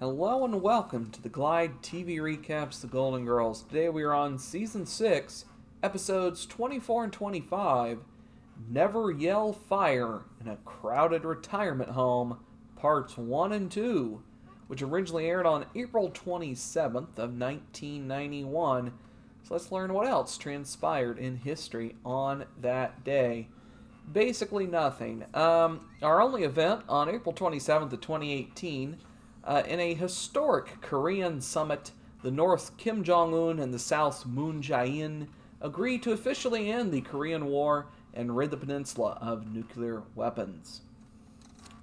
[0.00, 3.64] Hello and welcome to the Glide TV Recaps The Golden Girls.
[3.64, 5.44] Today we are on Season 6,
[5.82, 7.98] Episodes 24 and 25
[8.70, 12.38] Never Yell Fire in a Crowded Retirement Home,
[12.76, 14.22] Parts 1 and 2,
[14.68, 18.94] which originally aired on April 27th of 1991.
[19.42, 23.48] So let's learn what else transpired in history on that day.
[24.10, 25.26] Basically nothing.
[25.34, 28.96] Um, our only event on April 27th of 2018
[29.50, 31.90] uh, in a historic Korean summit,
[32.22, 35.26] the North Kim Jong un and the South Moon Jae in
[35.60, 40.82] agreed to officially end the Korean War and rid the peninsula of nuclear weapons.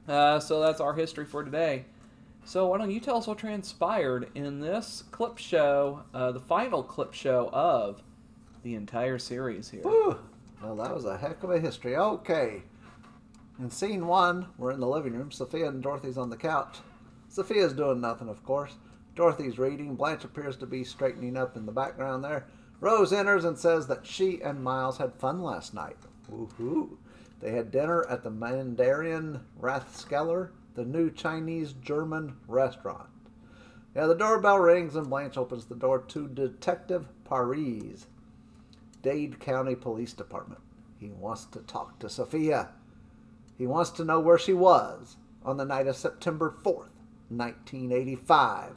[0.08, 1.84] Uh, so that's our history for today.
[2.46, 6.82] So why don't you tell us what transpired in this clip show, uh, the final
[6.82, 8.02] clip show of
[8.64, 9.82] the entire series here?
[9.82, 10.18] Whew.
[10.64, 11.98] Well, that was a heck of a history.
[11.98, 12.64] Okay.
[13.60, 15.32] In scene one, we're in the living room.
[15.32, 16.78] Sophia and Dorothy's on the couch.
[17.38, 18.78] Sophia's doing nothing, of course.
[19.14, 19.94] Dorothy's reading.
[19.94, 22.48] Blanche appears to be straightening up in the background there.
[22.80, 25.98] Rose enters and says that she and Miles had fun last night.
[26.32, 26.98] Woohoo!
[27.40, 33.10] They had dinner at the Mandarin Rathskeller, the new Chinese German restaurant.
[33.96, 38.08] Yeah, the doorbell rings and Blanche opens the door to Detective Paris,
[39.04, 40.62] Dade County Police Department.
[41.00, 42.70] He wants to talk to Sophia.
[43.60, 46.97] He wants to know where she was on the night of September 4th,
[47.30, 48.74] 1985.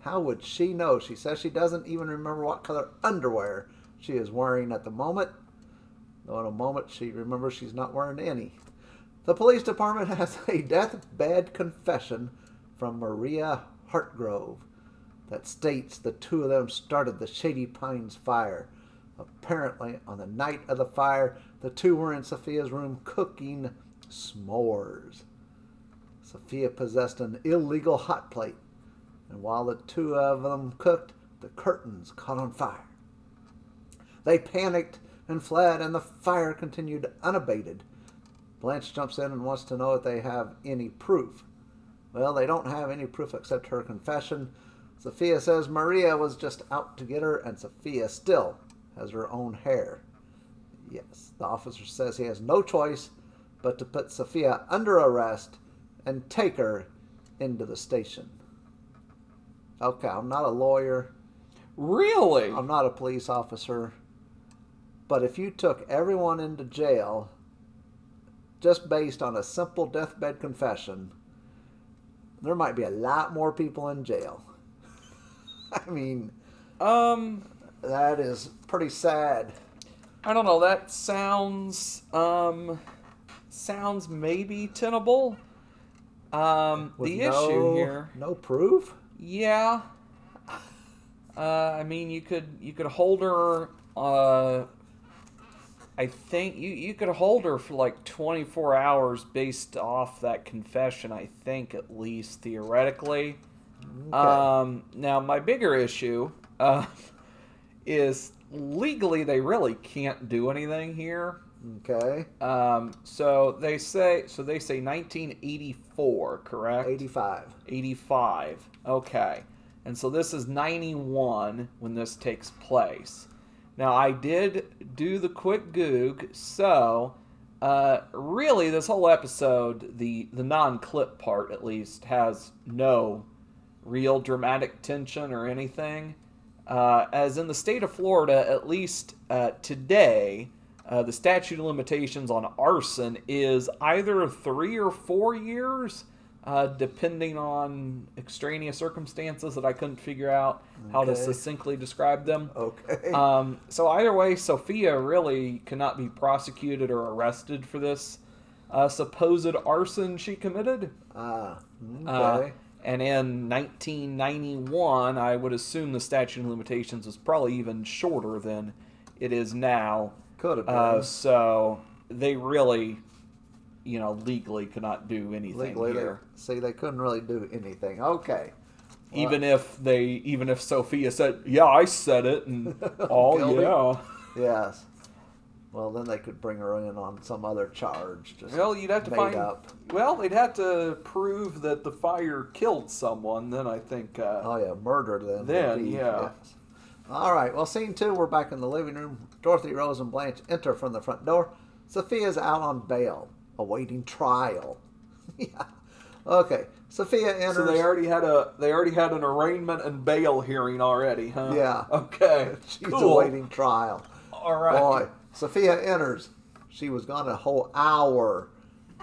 [0.00, 0.98] How would she know?
[0.98, 3.68] She says she doesn't even remember what color underwear
[3.98, 5.30] she is wearing at the moment.
[6.26, 8.52] Though in a moment she remembers she's not wearing any.
[9.24, 12.30] The police department has a deathbed confession
[12.76, 14.58] from Maria Hartgrove
[15.30, 18.68] that states the two of them started the Shady Pines fire.
[19.18, 23.70] Apparently, on the night of the fire, the two were in Sophia's room cooking
[24.10, 25.22] s'mores.
[26.24, 28.56] Sophia possessed an illegal hot plate,
[29.28, 32.86] and while the two of them cooked, the curtains caught on fire.
[34.24, 37.84] They panicked and fled, and the fire continued unabated.
[38.60, 41.44] Blanche jumps in and wants to know if they have any proof.
[42.14, 44.52] Well, they don't have any proof except her confession.
[44.98, 48.56] Sophia says Maria was just out to get her, and Sophia still
[48.96, 50.02] has her own hair.
[50.90, 53.10] Yes, the officer says he has no choice
[53.60, 55.58] but to put Sophia under arrest
[56.06, 56.86] and take her
[57.40, 58.28] into the station.
[59.80, 61.12] Okay, I'm not a lawyer.
[61.76, 62.50] Really?
[62.50, 63.92] I'm not a police officer.
[65.08, 67.30] But if you took everyone into jail
[68.60, 71.10] just based on a simple deathbed confession,
[72.40, 74.42] there might be a lot more people in jail.
[75.72, 76.30] I mean,
[76.80, 77.42] Um,
[77.82, 79.52] that is pretty sad.
[80.24, 80.60] I don't know.
[80.60, 82.80] That sounds um
[83.50, 85.36] sounds maybe tenable.
[86.34, 88.94] Um, With the no, issue here, No proof?
[89.18, 89.82] yeah.
[91.36, 93.68] Uh, I mean, you could you could hold her.
[93.96, 94.64] Uh,
[95.98, 101.10] I think you you could hold her for like 24 hours based off that confession.
[101.12, 103.36] I think at least theoretically.
[104.08, 104.16] Okay.
[104.16, 106.30] Um, now my bigger issue
[106.60, 106.86] uh,
[107.86, 111.40] is legally they really can't do anything here.
[111.78, 112.26] Okay.
[112.40, 116.88] Um, so they say so they say 1984, correct?
[116.88, 117.54] 85.
[117.68, 118.68] 85.
[118.86, 119.42] Okay.
[119.84, 123.28] And so this is 91 when this takes place.
[123.76, 127.14] Now I did do the quick goog, so
[127.60, 133.24] uh, really this whole episode, the the non-clip part at least, has no
[133.84, 136.14] real dramatic tension or anything.
[136.66, 140.48] Uh, as in the state of Florida, at least uh, today,
[140.88, 146.04] uh, the statute of limitations on arson is either three or four years,
[146.44, 150.62] uh, depending on extraneous circumstances that I couldn't figure out
[150.92, 152.50] how to succinctly describe them.
[152.54, 153.10] Okay.
[153.12, 158.18] Um, so either way, Sophia really cannot be prosecuted or arrested for this
[158.70, 160.90] uh, supposed arson she committed.
[161.16, 161.60] Ah,
[162.06, 162.52] Uh, okay.
[162.84, 168.72] and in 1991, I would assume the statute of limitations was probably even shorter than
[169.20, 170.12] it is now.
[170.44, 170.74] Could have been.
[170.74, 171.80] Uh, so
[172.10, 172.98] they really,
[173.82, 178.02] you know, legally could not do anything Legally, they, see, they couldn't really do anything.
[178.02, 178.52] Okay.
[179.14, 182.74] Even if they, even if Sophia said, "Yeah, I said it," and
[183.08, 183.98] oh yeah,
[184.36, 184.84] Yes.
[185.72, 188.36] Well, then they could bring her in on some other charge.
[188.36, 189.36] Just well, you'd have to find.
[189.36, 189.72] up.
[189.92, 193.48] Well, they'd have to prove that the fire killed someone.
[193.48, 194.18] Then I think.
[194.18, 195.46] Uh, Oh yeah, murder then.
[195.46, 196.28] Then, yeah.
[196.44, 196.54] yes.
[197.08, 197.54] All right.
[197.54, 199.26] Well, scene two, we're back in the living room.
[199.44, 201.50] Dorothy, Rose, and Blanche enter from the front door.
[201.86, 204.78] Sophia's out on bail, awaiting trial.
[205.38, 205.64] yeah.
[206.26, 207.56] Okay, Sophia enters.
[207.56, 211.52] So they already had a they already had an arraignment and bail hearing already, huh?
[211.54, 211.84] Yeah.
[211.90, 212.54] Okay.
[212.66, 213.20] She's cool.
[213.20, 214.04] awaiting trial.
[214.32, 214.80] All right.
[214.80, 216.30] Boy, Sophia enters.
[216.70, 218.48] She was gone a whole hour,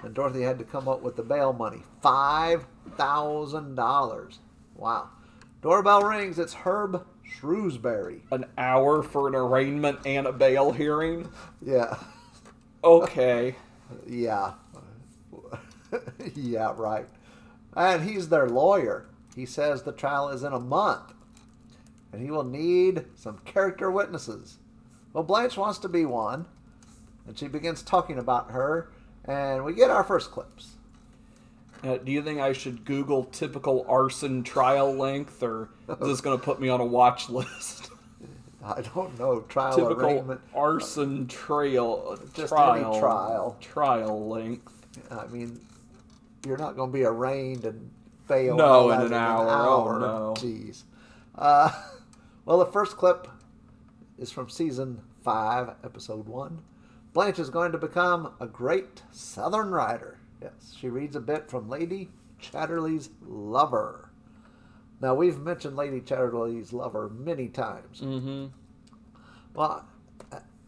[0.02, 2.66] and Dorothy had to come up with the bail money five
[2.98, 4.40] thousand dollars.
[4.76, 5.10] Wow.
[5.62, 6.40] Doorbell rings.
[6.40, 7.06] It's Herb
[7.40, 8.22] Shrewsbury.
[8.32, 11.30] An hour for an arraignment and a bail hearing.
[11.62, 11.98] Yeah,
[12.84, 13.56] Okay.
[14.08, 14.54] yeah,
[16.36, 16.74] yeah.
[16.76, 17.08] Right.
[17.76, 19.08] And he's their lawyer.
[19.36, 21.14] He says the trial is in a month,
[22.12, 24.58] and he will need some character witnesses.
[25.14, 26.46] Well, Blanche wants to be one,
[27.28, 28.92] and she begins talking about her,
[29.26, 30.76] and we get our first clips.
[31.84, 36.38] Uh, do you think I should Google typical arson trial length, or is this going
[36.38, 37.90] to put me on a watch list?
[38.64, 40.42] I don't know trial typical arraignment.
[40.54, 43.58] arson trail Just trial trial.
[43.60, 44.72] trial length.
[45.10, 45.60] I mean,
[46.46, 47.90] you're not going to be arraigned and
[48.28, 48.56] bail.
[48.56, 49.48] No, in an hour.
[49.50, 50.34] Oh, no.
[50.38, 50.84] Jeez.
[51.36, 51.72] Uh,
[52.46, 53.28] well, the first clip
[54.20, 56.62] is from season five, episode one.
[57.14, 60.18] Blanche is going to become a great Southern writer.
[60.42, 62.10] Yes, she reads a bit from Lady
[62.40, 64.10] Chatterley's Lover.
[65.00, 68.02] Now, we've mentioned Lady Chatterley's Lover many times.
[68.02, 68.48] Mm-hmm.
[69.54, 69.86] Well,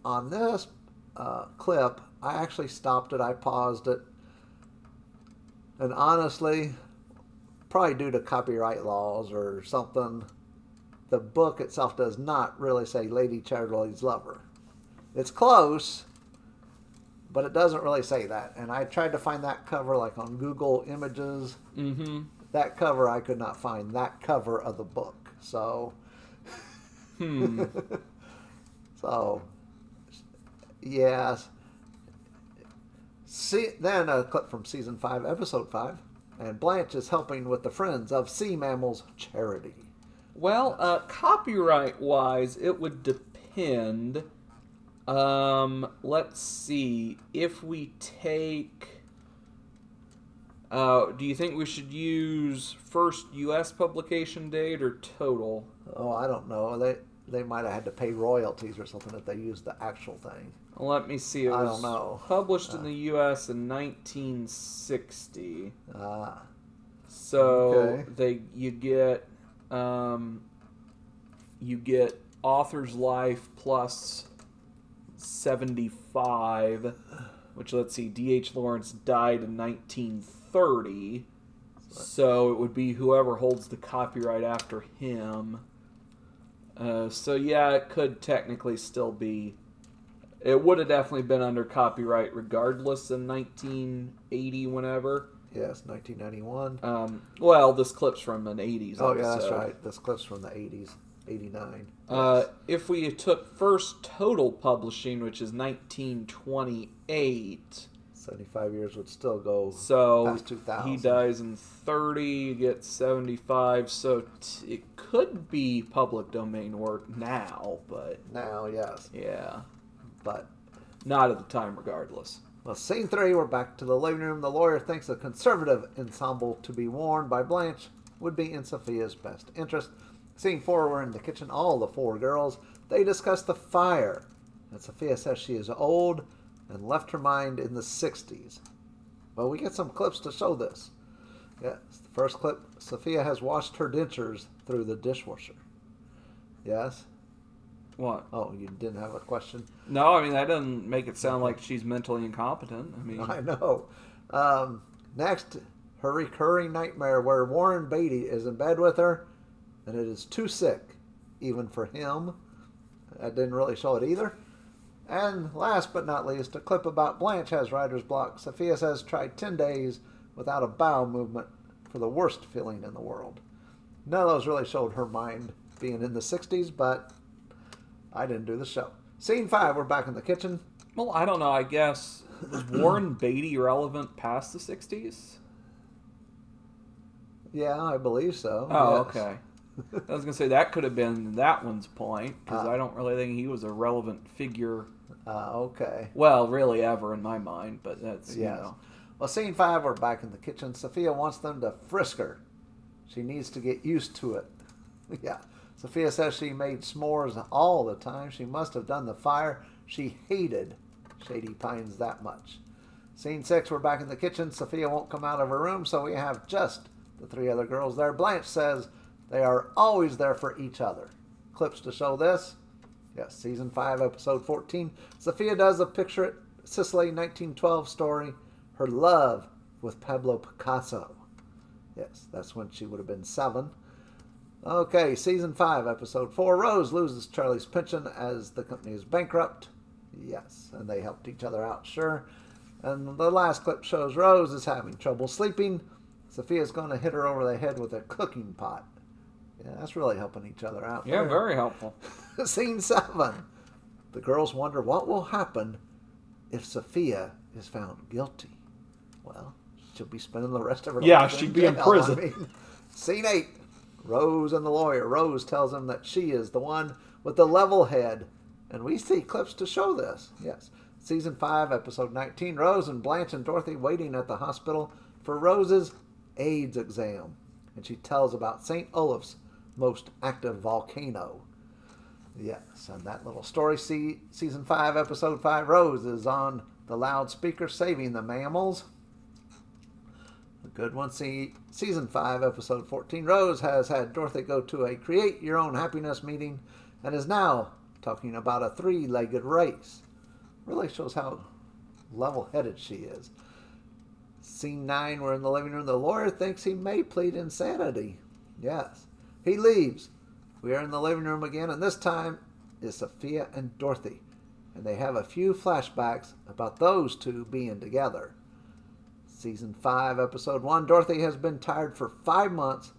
[0.03, 0.67] on this
[1.15, 3.21] uh, clip, I actually stopped it.
[3.21, 3.99] I paused it.
[5.79, 6.73] And honestly,
[7.69, 10.23] probably due to copyright laws or something,
[11.09, 14.41] the book itself does not really say Lady Chatterley's Lover.
[15.15, 16.05] It's close,
[17.33, 18.53] but it doesn't really say that.
[18.55, 21.57] And I tried to find that cover like on Google Images.
[21.77, 22.21] Mm-hmm.
[22.53, 25.31] That cover, I could not find that cover of the book.
[25.41, 25.93] So.
[27.17, 27.63] Hmm.
[29.03, 29.41] So,
[30.81, 31.49] yes.
[33.25, 35.97] See, then a clip from season five, episode five,
[36.39, 39.75] and Blanche is helping with the Friends of Sea Mammals charity.
[40.35, 44.23] Well, uh, copyright wise, it would depend.
[45.07, 47.17] Um, let's see.
[47.33, 48.87] If we take.
[50.71, 53.71] Uh, do you think we should use first U.S.
[53.71, 55.67] publication date or total?
[55.95, 56.77] Oh, I don't know.
[56.79, 56.97] They
[57.27, 60.51] they might have had to pay royalties or something if they used the actual thing.
[60.77, 61.45] Let me see.
[61.45, 62.19] It I don't know.
[62.25, 63.49] Published in the U.S.
[63.49, 65.71] in 1960.
[65.95, 66.41] Ah,
[67.07, 68.05] So Okay.
[68.15, 69.27] they you get
[69.69, 70.41] um,
[71.59, 74.25] you get author's life plus
[75.23, 76.93] 75
[77.55, 81.25] which let's see dh lawrence died in 1930
[81.93, 85.59] so it would be whoever holds the copyright after him.
[86.75, 89.55] Uh, so yeah it could technically still be
[90.41, 95.29] it would have definitely been under copyright regardless in 1980 whenever.
[95.53, 96.79] Yes, 1991.
[96.81, 99.83] um, well, this clip's from an 80s oh, yeah, that's right.
[99.83, 100.89] This clip's from the 80s,
[101.27, 101.87] 89.
[102.09, 109.69] Uh, if we took first total publishing, which is 1928, 75 years would still go
[109.71, 110.89] so past 2000.
[110.89, 117.09] he dies in 30, you get 75, so t- it could be public domain work
[117.15, 119.09] now, but now, yes.
[119.13, 119.61] yeah,
[120.23, 120.47] But
[121.05, 122.39] not at the time regardless.
[122.63, 124.39] Well, scene three, we're back to the living room.
[124.39, 127.89] The lawyer thinks a conservative ensemble to be worn by Blanche
[128.21, 129.89] would be in Sophia's best interest.
[130.35, 131.49] Scene four, we're in the kitchen.
[131.49, 132.57] All the four girls
[132.89, 134.25] they discuss the fire,
[134.71, 136.25] and Sophia says she is old
[136.69, 138.59] and left her mind in the '60s.
[139.35, 140.91] Well, we get some clips to show this.
[141.61, 145.55] Yes, the first clip: Sophia has washed her dentures through the dishwasher.
[146.65, 147.05] Yes.
[147.97, 148.25] What?
[148.33, 149.65] Oh, you didn't have a question.
[149.87, 152.93] No, I mean that doesn't make it sound like she's mentally incompetent.
[152.99, 153.85] I mean, I know.
[154.31, 154.81] Um,
[155.15, 155.57] next,
[155.99, 159.27] her recurring nightmare where Warren Beatty is in bed with her,
[159.85, 160.81] and it is too sick,
[161.41, 162.33] even for him.
[163.19, 164.35] That didn't really show it either.
[165.07, 168.39] And last but not least, a clip about Blanche has writer's block.
[168.39, 169.99] Sophia says tried 10 days
[170.35, 171.47] without a bowel movement
[171.89, 173.39] for the worst feeling in the world.
[174.05, 177.11] None of those really showed her mind being in the 60s, but
[178.11, 178.91] I didn't do the show.
[179.19, 180.59] Scene 5, we're back in the kitchen.
[180.95, 181.51] well, I don't know.
[181.51, 185.35] I guess was Warren Beatty relevant past the '60s?
[187.51, 188.67] Yeah, I believe so.
[188.69, 189.15] Oh, yes.
[189.15, 189.37] okay.
[190.09, 192.71] I was gonna say that could have been that one's point because Ah.
[192.71, 194.85] I don't really think he was a relevant figure.
[195.25, 196.09] Uh, okay.
[196.13, 198.75] Well, really ever in my mind, but that's you know.
[199.19, 200.73] Well, scene five, we're back in the kitchen.
[200.75, 202.39] Sophia wants them to frisk her.
[203.07, 204.45] She needs to get used to it.
[205.21, 205.37] yeah.
[205.75, 208.31] Sophia says she made s'mores all the time.
[208.31, 209.65] She must have done the fire.
[209.85, 210.75] She hated
[211.27, 212.59] Shady Pines that much.
[213.15, 214.51] Scene six, we're back in the kitchen.
[214.51, 216.89] Sophia won't come out of her room, so we have just
[217.19, 218.11] the three other girls there.
[218.11, 218.87] Blanche says
[219.33, 221.09] they are always there for each other.
[221.53, 222.53] Clips to show this.
[223.17, 224.91] Yes, season 5, episode 14.
[225.17, 226.33] Sophia does a picture at
[226.65, 228.33] Sicily 1912 story,
[228.75, 229.47] her love
[229.81, 231.15] with Pablo Picasso.
[231.97, 233.71] Yes, that's when she would have been seven.
[234.63, 236.55] Okay, season 5, episode 4.
[236.55, 239.69] Rose loses Charlie's pension as the company is bankrupt.
[240.15, 242.27] Yes, and they helped each other out, sure.
[242.83, 245.81] And the last clip shows Rose is having trouble sleeping.
[246.29, 248.85] Sophia's going to hit her over the head with a cooking pot.
[249.65, 251.07] Yeah, that's really helping each other out.
[251.07, 251.29] Yeah, there.
[251.29, 251.95] very helpful.
[252.45, 253.33] Scene seven.
[254.11, 255.77] The girls wonder what will happen
[256.51, 258.51] if Sophia is found guilty.
[259.23, 259.55] Well,
[259.95, 262.19] she'll be spending the rest of her Yeah, life Yeah, she'd be in prison.
[262.19, 262.49] I mean,
[262.91, 263.47] scene eight.
[264.03, 265.07] Rose and the lawyer.
[265.07, 268.25] Rose tells him that she is the one with the level head.
[268.69, 270.31] And we see clips to show this.
[270.43, 270.71] Yes.
[270.99, 272.55] Season 5, episode 19.
[272.55, 274.91] Rose and Blanche and Dorothy waiting at the hospital
[275.21, 275.93] for Rose's
[276.37, 277.35] AIDS exam.
[277.75, 278.89] And she tells about St.
[278.93, 279.37] Olaf's
[279.75, 281.41] most active volcano.
[282.35, 287.67] Yes, and that little story, see, season 5, episode 5, Rose is on the loudspeaker
[287.67, 288.85] saving the mammals.
[290.63, 291.11] A good one.
[291.11, 295.75] See, season 5, episode 14, Rose has had Dorothy go to a create your own
[295.75, 296.59] happiness meeting
[297.03, 300.01] and is now talking about a three legged race.
[300.65, 301.41] Really shows how
[302.13, 303.29] level headed she is.
[304.41, 305.85] Scene 9, we're in the living room.
[305.85, 308.17] The lawyer thinks he may plead insanity.
[308.61, 309.05] Yes.
[309.43, 310.09] He leaves.
[310.61, 312.39] We are in the living room again, and this time
[312.81, 314.21] is Sophia and Dorothy.
[314.75, 318.33] And they have a few flashbacks about those two being together.
[319.27, 322.93] Season 5, Episode 1 Dorothy has been tired for five months,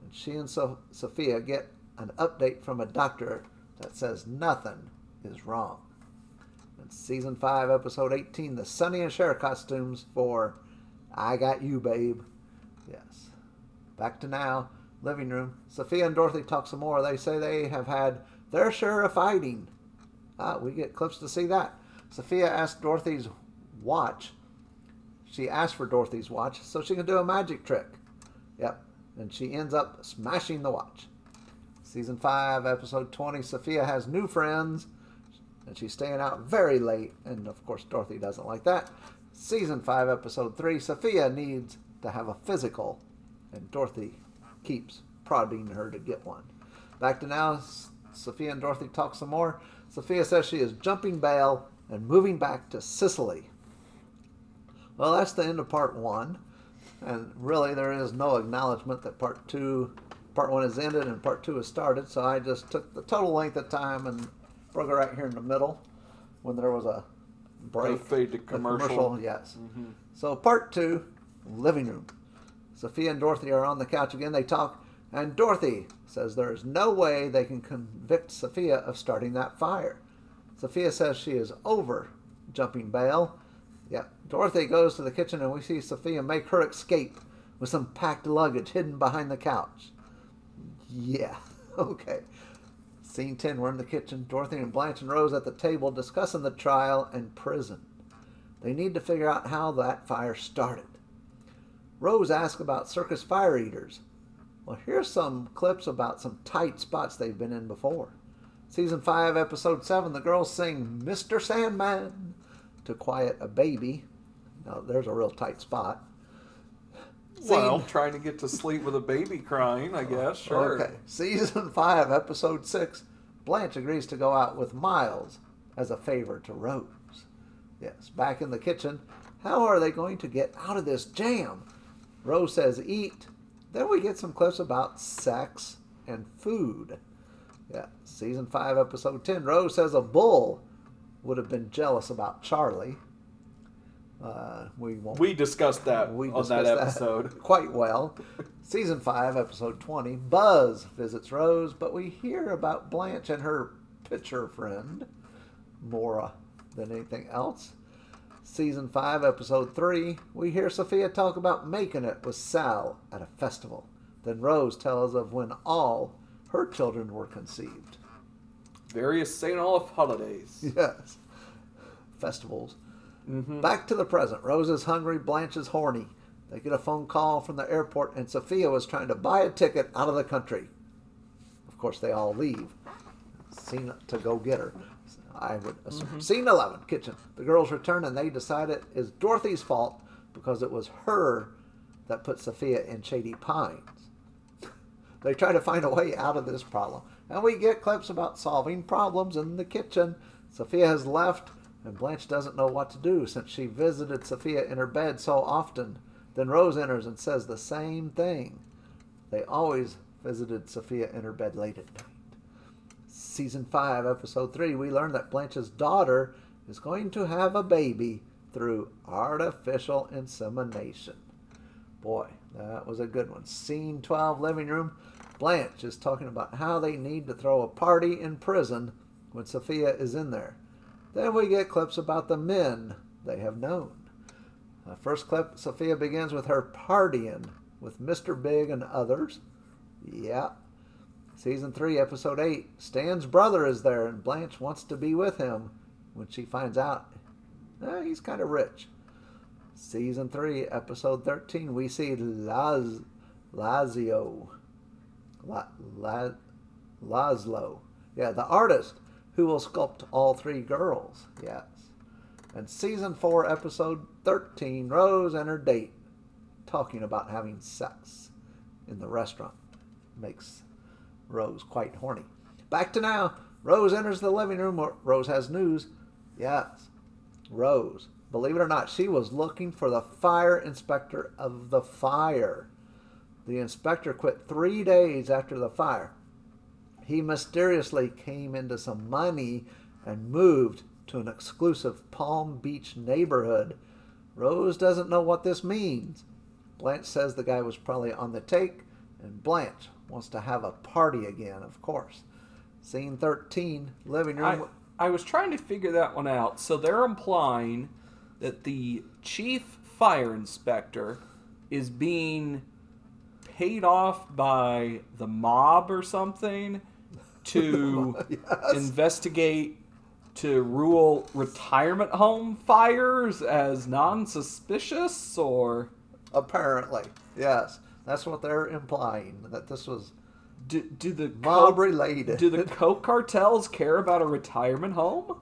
[0.00, 3.44] and she and so- Sophia get an update from a doctor
[3.80, 4.90] that says nothing
[5.24, 5.80] is wrong.
[6.80, 10.54] And Season 5, Episode 18 The Sonny and Cher costumes for
[11.12, 12.22] I Got You, Babe.
[12.88, 13.30] Yes.
[13.96, 14.70] Back to now.
[15.02, 15.54] Living room.
[15.68, 17.02] Sophia and Dorothy talk some more.
[17.02, 19.68] They say they have had their share of fighting.
[20.38, 21.74] Ah, we get clips to see that.
[22.10, 23.28] Sophia asks Dorothy's
[23.82, 24.32] watch.
[25.30, 27.86] She asks for Dorothy's watch so she can do a magic trick.
[28.58, 28.82] Yep.
[29.18, 31.06] And she ends up smashing the watch.
[31.82, 33.42] Season 5, episode 20.
[33.42, 34.86] Sophia has new friends.
[35.66, 37.12] And she's staying out very late.
[37.24, 38.90] And of course, Dorothy doesn't like that.
[39.32, 40.78] Season 5, episode 3.
[40.78, 43.00] Sophia needs to have a physical.
[43.52, 44.14] And Dorothy
[44.68, 46.42] keeps prodding her to get one.
[47.00, 47.60] Back to now,
[48.12, 49.60] Sophia and Dorothy talk some more.
[49.88, 53.44] Sophia says she is jumping bail and moving back to Sicily.
[54.98, 56.38] Well, that's the end of part one.
[57.00, 59.94] And really, there is no acknowledgement that part two,
[60.34, 62.08] part one has ended and part two has started.
[62.08, 64.28] So I just took the total length of time and
[64.74, 65.80] broke it right here in the middle
[66.42, 67.04] when there was a
[67.70, 68.00] break.
[68.04, 69.18] Fade to A commercial.
[69.20, 69.56] yes.
[69.58, 69.92] Mhm.
[70.14, 71.04] So part two,
[71.46, 72.06] living room.
[72.78, 74.30] Sophia and Dorothy are on the couch again.
[74.30, 79.32] They talk, and Dorothy says there is no way they can convict Sophia of starting
[79.32, 80.00] that fire.
[80.56, 82.10] Sophia says she is over
[82.52, 83.36] jumping bail.
[83.90, 84.04] Yeah.
[84.28, 87.18] Dorothy goes to the kitchen, and we see Sophia make her escape
[87.58, 89.90] with some packed luggage hidden behind the couch.
[90.88, 91.36] Yeah.
[91.76, 92.22] Okay.
[93.04, 94.26] Scene 10, we're in the kitchen.
[94.28, 97.82] Dorothy and Blanche and Rose at the table discussing the trial and prison.
[98.62, 100.97] They need to figure out how that fire started.
[102.00, 104.00] Rose asks about circus fire eaters.
[104.66, 108.10] Well, here's some clips about some tight spots they've been in before.
[108.68, 111.40] Season 5, Episode 7, the girls sing Mr.
[111.40, 112.34] Sandman
[112.84, 114.04] to quiet a baby.
[114.66, 116.04] Now, there's a real tight spot.
[117.44, 120.40] Well, trying to get to sleep with a baby crying, I guess.
[120.46, 120.82] Oh, sure.
[120.82, 120.94] Okay.
[121.06, 123.04] Season 5, Episode 6,
[123.44, 125.38] Blanche agrees to go out with Miles
[125.76, 126.84] as a favor to Rose.
[127.80, 129.00] Yes, back in the kitchen.
[129.42, 131.62] How are they going to get out of this jam?
[132.24, 133.26] Rose says eat.
[133.72, 136.98] Then we get some clips about sex and food.
[137.72, 139.44] Yeah, season 5, episode 10.
[139.44, 140.62] Rose says a bull
[141.22, 142.96] would have been jealous about Charlie.
[144.22, 147.38] Uh, we won't We discussed that we on that episode.
[147.42, 148.16] quite well.
[148.62, 150.16] Season 5, episode 20.
[150.16, 153.70] Buzz visits Rose, but we hear about Blanche and her
[154.08, 155.06] pitcher friend
[155.82, 156.30] more uh,
[156.74, 157.72] than anything else.
[158.50, 160.18] Season 5, episode 3.
[160.34, 163.86] We hear Sophia talk about making it with Sal at a festival.
[164.24, 166.16] Then Rose tells of when all
[166.48, 167.98] her children were conceived.
[168.92, 169.58] Various St.
[169.58, 170.64] Olaf holidays.
[170.76, 171.18] Yes.
[172.18, 172.74] Festivals.
[173.30, 173.60] Mm-hmm.
[173.60, 174.42] Back to the present.
[174.42, 176.06] Rose is hungry, Blanche is horny.
[176.50, 179.50] They get a phone call from the airport, and Sophia was trying to buy a
[179.50, 180.64] ticket out of the country.
[181.68, 182.74] Of course, they all leave.
[183.50, 184.72] Seen to go get her.
[185.38, 186.08] I would assume.
[186.08, 186.20] Mm-hmm.
[186.20, 187.14] Scene 11, kitchen.
[187.36, 190.00] The girls return and they decide it is Dorothy's fault
[190.32, 191.50] because it was her
[192.08, 193.80] that put Sophia in Shady Pines.
[195.22, 197.02] they try to find a way out of this problem.
[197.28, 200.16] And we get clips about solving problems in the kitchen.
[200.50, 201.50] Sophia has left,
[201.84, 205.42] and Blanche doesn't know what to do since she visited Sophia in her bed so
[205.42, 205.98] often.
[206.34, 208.60] Then Rose enters and says the same thing.
[209.30, 212.17] They always visited Sophia in her bed late at night.
[213.18, 216.36] Season 5, Episode 3, we learn that Blanche's daughter
[216.68, 218.22] is going to have a baby
[218.52, 221.16] through artificial insemination.
[222.00, 223.44] Boy, that was a good one.
[223.44, 224.92] Scene 12, living room.
[225.40, 228.92] Blanche is talking about how they need to throw a party in prison
[229.32, 230.54] when Sophia is in there.
[231.12, 232.94] Then we get clips about the men
[233.26, 233.90] they have known.
[234.88, 237.46] Uh, first clip, Sophia begins with her partying
[237.80, 238.40] with Mr.
[238.40, 239.40] Big and others.
[240.08, 240.50] Yeah.
[241.38, 242.66] Season 3, Episode 8.
[242.78, 245.70] Stan's brother is there, and Blanche wants to be with him
[246.12, 247.06] when she finds out
[247.80, 248.88] eh, he's kind of rich.
[249.72, 253.02] Season 3, Episode 13, we see Laz,
[253.54, 254.48] Lazio.
[255.46, 256.30] La, La.
[258.16, 258.94] Yeah, the artist
[259.36, 261.28] who will sculpt all three girls.
[261.40, 261.62] Yes.
[262.52, 265.92] And Season 4, Episode 13, Rose and her date
[266.66, 268.30] talking about having sex
[268.88, 269.54] in the restaurant.
[270.20, 270.64] Makes
[271.28, 272.24] Rose quite horny.
[272.70, 273.34] Back to now.
[273.62, 274.76] Rose enters the living room.
[274.76, 275.88] where Rose has news.
[276.38, 276.88] Yes.
[277.50, 282.68] Rose, believe it or not, she was looking for the fire inspector of the fire.
[283.46, 286.12] The inspector quit three days after the fire.
[287.04, 289.64] He mysteriously came into some money
[290.04, 293.78] and moved to an exclusive Palm Beach neighborhood.
[294.36, 296.24] Rose doesn't know what this means.
[296.76, 298.80] Blanche says the guy was probably on the take,
[299.22, 302.22] and Blanche wants to have a party again, of course.
[302.80, 304.68] Scene 13, living room.
[304.98, 306.58] I, I was trying to figure that one out.
[306.60, 307.88] So they're implying
[308.40, 309.62] that the chief
[309.98, 311.18] fire inspector
[311.70, 312.62] is being
[313.56, 316.80] paid off by the mob or something
[317.44, 318.74] to Yes.
[318.74, 319.76] investigate
[320.36, 325.90] to rule retirement home fires as non-suspicious or
[326.32, 327.02] Apparently,
[327.36, 327.80] yes.
[328.08, 330.12] That's what they're implying, that this was
[330.66, 332.38] do, do the mob coke, related.
[332.38, 335.40] do the coke cartels care about a retirement home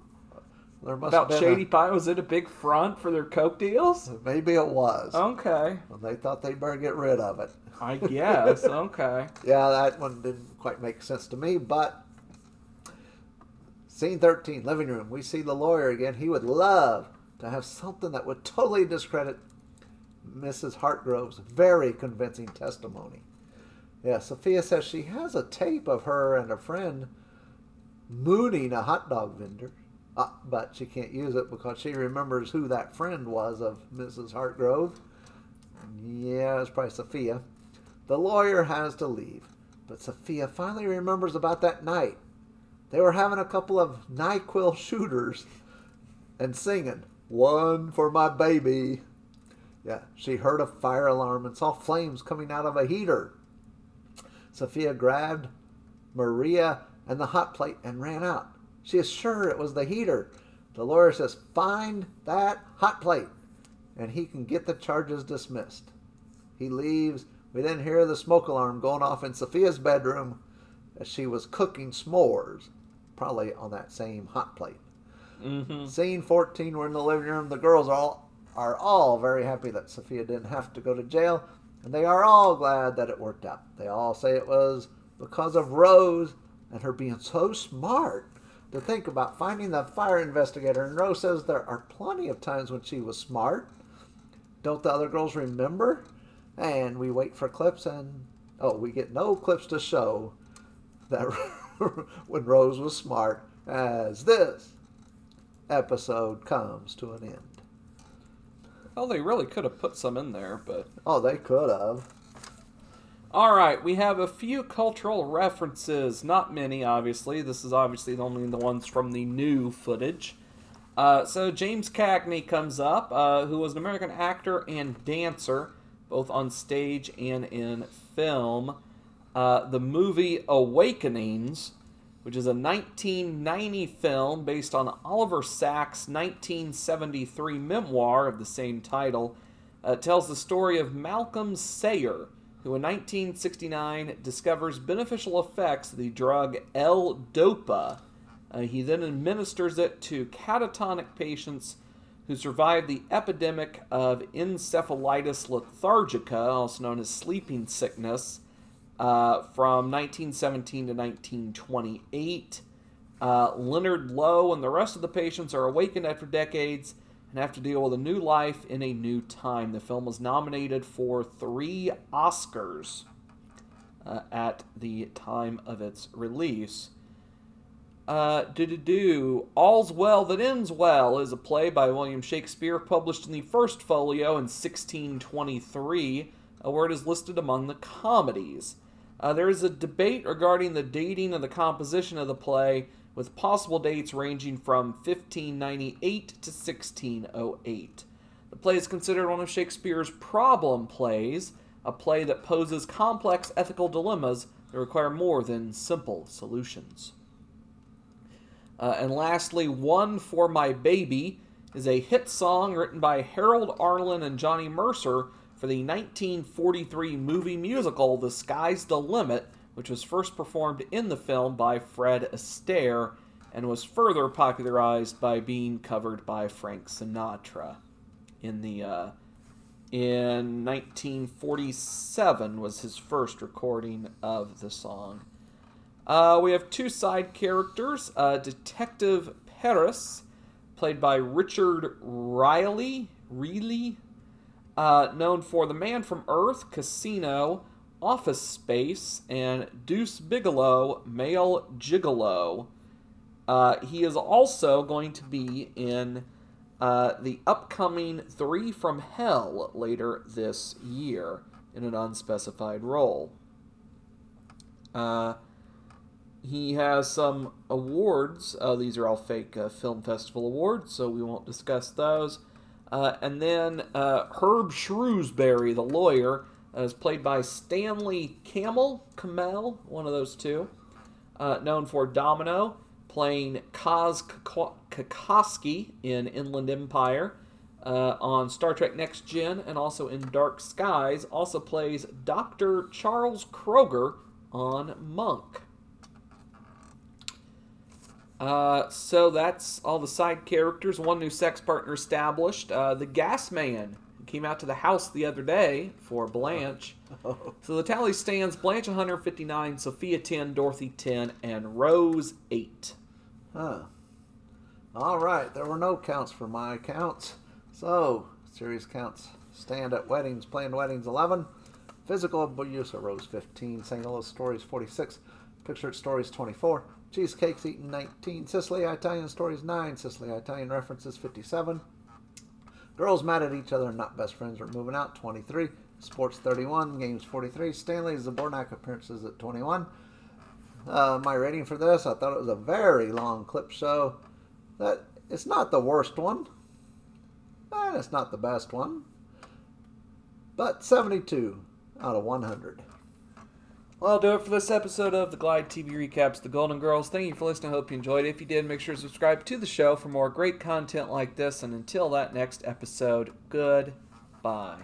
[0.83, 4.55] there must about shady pie was it a big front for their coke deals maybe
[4.55, 5.15] it was.
[5.15, 7.51] okay Well, they thought they better get rid of it.
[7.81, 12.05] i guess okay Yeah, that one didn't quite make sense to me, but
[13.89, 15.09] scene 13, living room.
[15.11, 16.15] We see the lawyer again.
[16.15, 19.39] He would love to have something that would totally discredit
[20.35, 20.79] Mrs.
[20.79, 23.21] Hartgrove's very convincing testimony.
[24.05, 27.09] Yeah, Sophia says she has a tape of her and a friend
[28.09, 29.73] mooning a hot dog vendor,
[30.17, 34.33] uh, but she can't use it because she remembers who that friend was of Mrs.
[34.33, 35.01] Hartgrove.
[36.05, 37.43] Yeah, it's probably Sophia.
[38.07, 39.49] The lawyer has to leave,
[39.89, 42.17] but Sophia finally remembers about that night.
[42.91, 45.47] They were having a couple of NyQuil shooters
[46.39, 49.01] and singing, One for my baby.
[49.87, 53.35] Yeah, she heard a fire alarm and saw flames coming out of a heater.
[54.51, 55.47] Sophia grabbed
[56.13, 58.49] Maria and the hot plate and ran out.
[58.83, 60.33] She is sure it was the heater.
[60.75, 63.29] The lawyer says, Find that hot plate,
[63.97, 65.91] and he can get the charges dismissed.
[66.59, 67.25] He leaves.
[67.53, 70.41] We then hear the smoke alarm going off in Sophia's bedroom
[70.99, 72.69] as she was cooking s'mores,
[73.15, 74.81] probably on that same hot plate.
[75.43, 75.87] mm-hmm.
[75.87, 77.49] Scene 14, we're in the living room.
[77.49, 78.26] The girls are all,
[78.57, 81.45] are all very happy that Sophia didn't have to go to jail,
[81.85, 83.63] and they are all glad that it worked out.
[83.79, 84.89] They all say it was
[85.19, 86.35] because of Rose
[86.73, 88.31] and her being so smart
[88.73, 90.85] to think about finding the fire investigator.
[90.85, 93.71] And Rose says there are plenty of times when she was smart.
[94.63, 96.05] Don't the other girls remember?
[96.57, 98.25] And we wait for clips, and
[98.61, 100.33] oh, we get no clips to show
[101.11, 101.25] that
[102.27, 104.73] when Rose was smart, as this
[105.69, 107.56] episode comes to an end.
[108.97, 112.09] Well they really could have put some in there but Oh, they could have.
[113.33, 116.25] All right, we have a few cultural references.
[116.25, 117.43] Not many, obviously.
[117.43, 120.37] This is obviously only the ones from the new footage.
[120.97, 125.71] Uh, so James Cagney comes up, uh, who was an American actor and dancer,
[126.09, 128.77] both on stage and in film.
[129.35, 131.73] Uh, the movie Awakenings,
[132.27, 139.37] which is a 1990 film based on Oliver Sacks' 1973 memoir of the same title,
[139.85, 142.27] uh, tells the story of Malcolm Sayer,
[142.65, 148.01] who in 1969 discovers beneficial effects of the drug L-Dopa.
[148.51, 151.77] Uh, he then administers it to catatonic patients
[152.27, 158.41] who survived the epidemic of encephalitis lethargica, also known as sleeping sickness,
[158.99, 162.61] uh, from 1917 to 1928.
[163.21, 166.95] Uh, Leonard Lowe and the rest of the patients are awakened after decades
[167.31, 169.73] and have to deal with a new life in a new time.
[169.73, 173.05] The film was nominated for three Oscars
[174.05, 176.91] uh, at the time of its release.
[178.09, 179.49] Uh, do.
[179.57, 183.83] All's Well That Ends Well is a play by William Shakespeare published in the first
[183.83, 186.33] folio in 1623,
[186.65, 188.77] uh, where it is listed among the comedies.
[189.19, 193.35] Uh, there is a debate regarding the dating and the composition of the play, with
[193.35, 198.05] possible dates ranging from 1598 to 1608.
[198.51, 201.53] The play is considered one of Shakespeare's problem plays,
[201.85, 207.13] a play that poses complex ethical dilemmas that require more than simple solutions.
[208.79, 211.41] Uh, and lastly, One for My Baby
[211.75, 217.57] is a hit song written by Harold Arlen and Johnny Mercer for the 1943 movie
[217.57, 223.13] musical The Sky's the Limit, which was first performed in the film by Fred Astaire
[223.53, 227.77] and was further popularized by being covered by Frank Sinatra
[228.43, 229.11] in the uh,
[229.91, 235.25] in 1947 was his first recording of the song.
[236.07, 240.23] Uh, we have two side characters uh, Detective Paris,
[240.77, 243.97] played by Richard Riley, Reilly,
[244.77, 247.65] uh, known for The Man from Earth, Casino,
[248.03, 252.67] Office Space, and Deuce Bigalow, Male Gigolo.
[253.49, 256.25] Uh, he is also going to be in
[256.81, 261.43] uh, the upcoming Three from Hell later this year
[261.75, 263.33] in an unspecified role.
[264.95, 265.35] Uh,
[266.43, 268.57] he has some awards.
[268.61, 272.39] Uh, these are all fake uh, film festival awards, so we won't discuss those.
[272.91, 276.45] Uh, and then uh, Herb Shrewsbury, the lawyer,
[276.77, 280.69] uh, is played by Stanley Camel, Kamel, one of those two,
[281.41, 282.77] uh, known for Domino,
[283.09, 287.35] playing Kaz Kokoski in Inland Empire.
[287.85, 292.89] on Star Trek Next Gen and also in Dark Skies, also plays Dr.
[292.93, 294.15] Charles Kroger
[294.53, 295.63] on Monk.
[298.39, 301.01] Uh, so that's all the side characters.
[301.01, 302.71] One new sex partner established.
[302.71, 303.97] Uh, the Gas Man
[304.27, 306.97] came out to the house the other day for Blanche.
[307.63, 312.95] So the tally stands Blanche 159, Sophia 10, Dorothy 10, and Rose 8.
[313.53, 313.83] Huh.
[314.95, 317.35] All right, there were no counts for my counts.
[317.73, 321.47] So, series counts stand at weddings, planned weddings 11,
[322.07, 324.07] physical abuse at Rose 15, St.
[324.07, 325.19] Olaf stories 46,
[325.65, 331.81] pictured stories 24, cheesecakes eaten 19, Sicily Italian stories 9, Sicily Italian references 57,
[332.97, 336.99] girls mad at each other and not best friends are moving out 23, sports 31,
[336.99, 339.87] games 43, Stanley Zbornak appearances at 21.
[340.87, 344.17] Uh, my rating for this, I thought it was a very long clip show.
[344.79, 346.47] That it's not the worst one,
[347.73, 349.03] and it's not the best one,
[350.57, 351.61] but 72
[352.01, 352.83] out of 100.
[353.99, 357.09] Well, I'll do it for this episode of the Glide TV Recaps The Golden Girls.
[357.09, 357.73] Thank you for listening.
[357.73, 358.29] I hope you enjoyed it.
[358.29, 361.37] If you did, make sure to subscribe to the show for more great content like
[361.37, 361.63] this.
[361.63, 364.83] And until that next episode, goodbye.